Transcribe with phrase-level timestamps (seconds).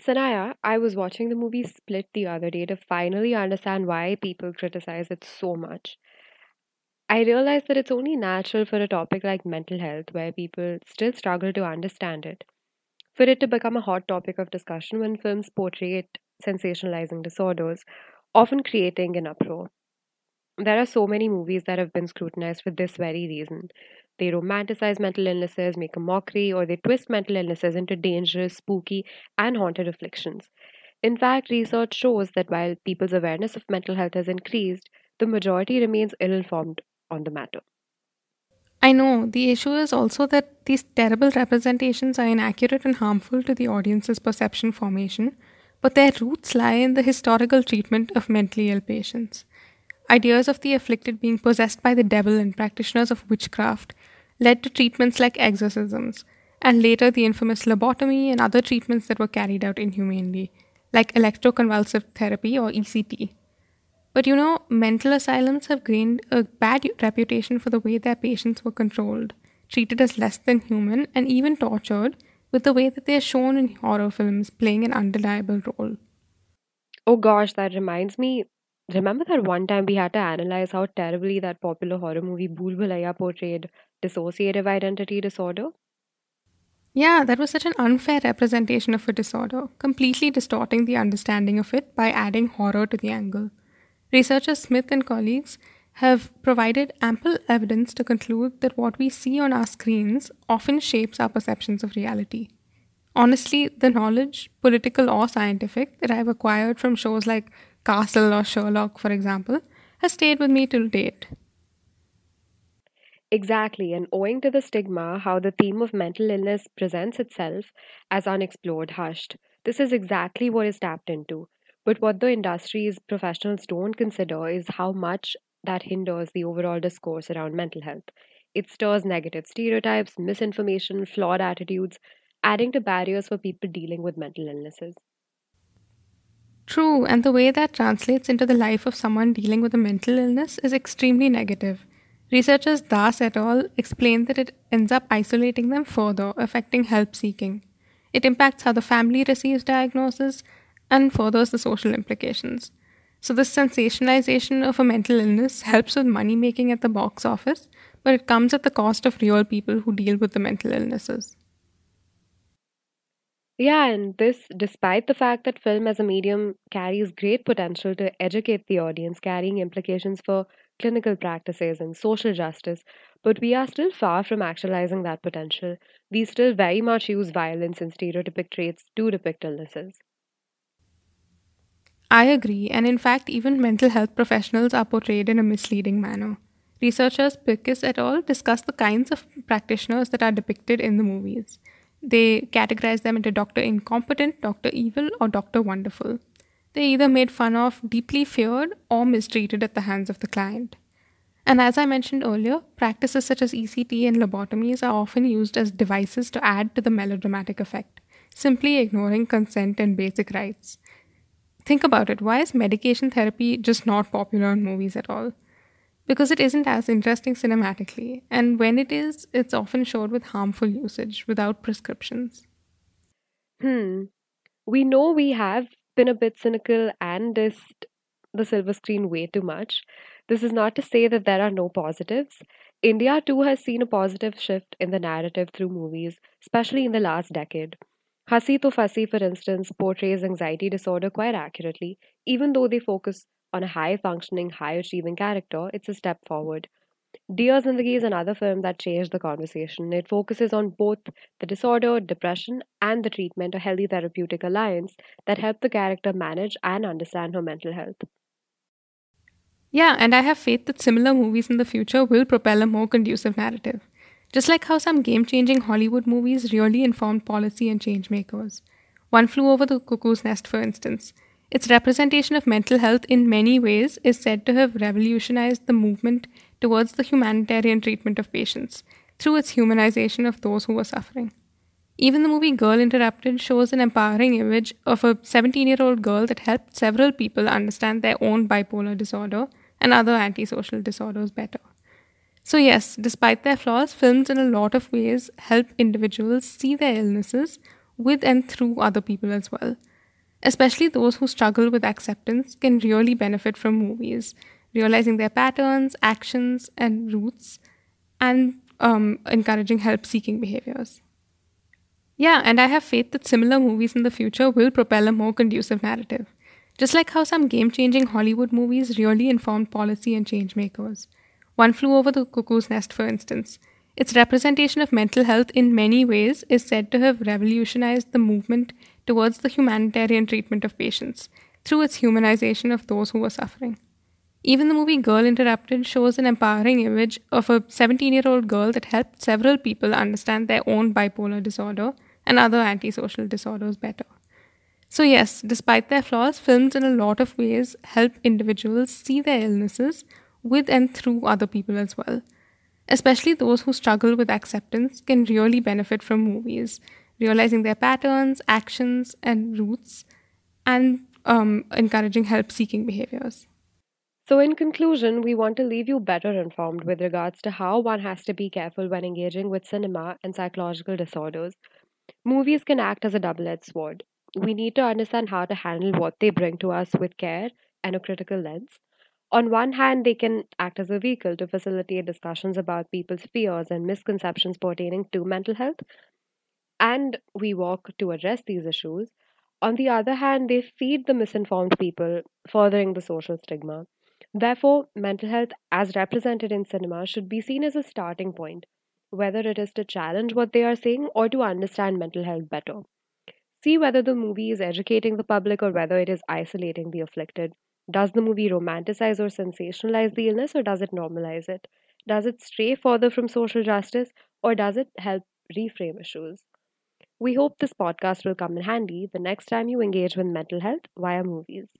[0.00, 4.52] Sanaya, I was watching the movie Split the other day to finally understand why people
[4.52, 5.96] criticize it so much.
[7.10, 11.12] I realized that it's only natural for a topic like mental health, where people still
[11.12, 12.42] struggle to understand it,
[13.14, 17.84] for it to become a hot topic of discussion when films portray it sensationalizing disorders,
[18.34, 19.70] often creating an uproar.
[20.58, 23.70] There are so many movies that have been scrutinized for this very reason.
[24.20, 29.04] They romanticize mental illnesses, make a mockery, or they twist mental illnesses into dangerous, spooky,
[29.38, 30.50] and haunted afflictions.
[31.02, 35.80] In fact, research shows that while people's awareness of mental health has increased, the majority
[35.80, 37.60] remains ill informed on the matter.
[38.82, 39.26] I know.
[39.26, 44.18] The issue is also that these terrible representations are inaccurate and harmful to the audience's
[44.18, 45.36] perception formation,
[45.80, 49.44] but their roots lie in the historical treatment of mentally ill patients.
[50.10, 53.94] Ideas of the afflicted being possessed by the devil and practitioners of witchcraft
[54.40, 56.24] led to treatments like exorcisms,
[56.62, 60.50] and later the infamous lobotomy and other treatments that were carried out inhumanely,
[60.92, 63.32] like electroconvulsive therapy or ECT.
[64.14, 68.64] But you know, mental asylums have gained a bad reputation for the way their patients
[68.64, 69.34] were controlled,
[69.68, 72.16] treated as less than human, and even tortured
[72.52, 75.96] with the way that they are shown in horror films playing an undeniable role.
[77.06, 78.44] Oh gosh, that reminds me.
[78.92, 82.74] Remember that one time we had to analyze how terribly that popular horror movie Bhool
[82.76, 83.70] Bhulaiya portrayed
[84.02, 85.68] dissociative identity disorder?
[86.92, 91.72] Yeah, that was such an unfair representation of a disorder, completely distorting the understanding of
[91.72, 93.50] it by adding horror to the angle.
[94.12, 95.56] Researchers Smith and colleagues
[95.94, 101.20] have provided ample evidence to conclude that what we see on our screens often shapes
[101.20, 102.48] our perceptions of reality.
[103.14, 107.50] Honestly, the knowledge, political or scientific, that I've acquired from shows like
[107.84, 109.60] Castle or Sherlock, for example,
[109.98, 111.26] has stayed with me till date.
[113.32, 117.72] Exactly, and owing to the stigma, how the theme of mental illness presents itself
[118.10, 121.48] as unexplored, hushed, this is exactly what is tapped into.
[121.84, 127.30] But what the industry's professionals don't consider is how much that hinders the overall discourse
[127.30, 128.04] around mental health.
[128.54, 131.98] It stirs negative stereotypes, misinformation, flawed attitudes,
[132.42, 134.94] adding to barriers for people dealing with mental illnesses.
[136.66, 140.18] True, and the way that translates into the life of someone dealing with a mental
[140.18, 141.84] illness is extremely negative.
[142.32, 143.64] Researchers Das et al.
[143.76, 147.62] explain that it ends up isolating them further, affecting help seeking.
[148.12, 150.42] It impacts how the family receives diagnosis,
[150.90, 152.72] and furthers the social implications.
[153.20, 157.68] So, this sensationalization of a mental illness helps with money making at the box office,
[158.02, 161.36] but it comes at the cost of real people who deal with the mental illnesses.
[163.58, 168.10] Yeah, and this despite the fact that film as a medium carries great potential to
[168.22, 170.46] educate the audience, carrying implications for
[170.80, 172.82] clinical practices and social justice,
[173.22, 175.76] but we are still far from actualizing that potential.
[176.10, 179.98] We still very much use violence and stereotypic traits to depict illnesses.
[182.10, 186.38] I agree, and in fact, even mental health professionals are portrayed in a misleading manner.
[186.82, 188.22] Researchers Pirkis et al.
[188.22, 191.58] discuss the kinds of practitioners that are depicted in the movies.
[192.02, 193.60] They categorize them into Dr.
[193.60, 194.70] Incompetent, Dr.
[194.72, 195.62] Evil, or Dr.
[195.62, 196.18] Wonderful.
[196.72, 200.76] They either made fun of, deeply feared, or mistreated at the hands of the client.
[201.46, 205.70] And as I mentioned earlier, practices such as ECT and lobotomies are often used as
[205.70, 208.00] devices to add to the melodramatic effect,
[208.32, 210.78] simply ignoring consent and basic rights.
[211.64, 215.32] Think about it why is medication therapy just not popular in movies at all?
[216.06, 220.68] Because it isn't as interesting cinematically, and when it is, it's often showed with harmful
[220.68, 222.46] usage without prescriptions.
[223.60, 224.04] Hmm.
[224.66, 227.84] We know we have been a bit cynical and dissed
[228.32, 229.82] the silver screen way too much.
[230.28, 232.42] This is not to say that there are no positives.
[232.82, 237.00] India too has seen a positive shift in the narrative through movies, especially in the
[237.00, 237.76] last decade.
[238.30, 241.98] Hasee Toh Phasee, for instance, portrays anxiety disorder quite accurately.
[242.26, 246.68] Even though they focus on a high functioning, high achieving character, it's a step forward.
[247.32, 249.92] Dear Zindagi is another film that changed the conversation.
[249.92, 250.98] It focuses on both
[251.38, 254.96] the disorder, depression, and the treatment, a healthy therapeutic alliance
[255.26, 257.96] that help the character manage and understand her mental health.
[259.70, 262.88] Yeah, and I have faith that similar movies in the future will propel a more
[262.88, 263.80] conducive narrative.
[264.32, 268.62] Just like how some game changing Hollywood movies really informed policy and change makers.
[269.10, 271.12] One Flew Over the Cuckoo's Nest, for instance.
[271.50, 276.28] Its representation of mental health in many ways is said to have revolutionized the movement
[276.60, 278.82] towards the humanitarian treatment of patients
[279.18, 281.32] through its humanization of those who were suffering.
[281.98, 286.26] Even the movie Girl Interrupted shows an empowering image of a 17 year old girl
[286.26, 289.48] that helped several people understand their own bipolar disorder
[289.80, 291.60] and other antisocial disorders better.
[292.42, 296.94] So, yes, despite their flaws, films in a lot of ways help individuals see their
[296.94, 297.58] illnesses
[297.98, 299.76] with and through other people as well.
[300.42, 304.34] Especially those who struggle with acceptance can really benefit from movies,
[304.74, 307.58] realizing their patterns, actions, and roots,
[308.20, 311.02] and um, encouraging help seeking behaviors.
[312.16, 315.32] Yeah, and I have faith that similar movies in the future will propel a more
[315.32, 316.26] conducive narrative.
[316.76, 321.08] Just like how some game changing Hollywood movies really informed policy and change makers.
[321.56, 323.58] One Flew Over the Cuckoo's Nest, for instance.
[323.96, 328.72] Its representation of mental health in many ways is said to have revolutionized the movement
[329.06, 331.28] towards the humanitarian treatment of patients
[331.64, 333.78] through its humanization of those who were suffering.
[334.42, 338.72] Even the movie Girl Interrupted shows an empowering image of a 17 year old girl
[338.72, 341.92] that helped several people understand their own bipolar disorder
[342.26, 344.06] and other antisocial disorders better.
[344.88, 349.40] So, yes, despite their flaws, films in a lot of ways help individuals see their
[349.40, 350.04] illnesses
[350.42, 352.22] with and through other people as well.
[352.88, 356.80] Especially those who struggle with acceptance can really benefit from movies,
[357.20, 360.04] realizing their patterns, actions, and roots,
[360.66, 363.46] and um, encouraging help seeking behaviors.
[364.30, 368.00] So, in conclusion, we want to leave you better informed with regards to how one
[368.00, 371.54] has to be careful when engaging with cinema and psychological disorders.
[372.24, 374.04] Movies can act as a double edged sword.
[374.36, 377.50] We need to understand how to handle what they bring to us with care
[377.84, 378.78] and a critical lens.
[379.32, 383.70] On one hand, they can act as a vehicle to facilitate discussions about people's fears
[383.70, 385.80] and misconceptions pertaining to mental health,
[386.80, 389.10] and we work to address these issues.
[389.62, 393.86] On the other hand, they feed the misinformed people, furthering the social stigma.
[394.34, 398.66] Therefore, mental health, as represented in cinema, should be seen as a starting point,
[399.10, 402.80] whether it is to challenge what they are saying or to understand mental health better.
[403.64, 407.52] See whether the movie is educating the public or whether it is isolating the afflicted.
[407.90, 411.68] Does the movie romanticize or sensationalize the illness or does it normalize it?
[412.06, 414.12] Does it stray further from social justice
[414.42, 415.22] or does it help
[415.56, 416.42] reframe issues?
[417.20, 420.60] We hope this podcast will come in handy the next time you engage with mental
[420.60, 421.70] health via movies.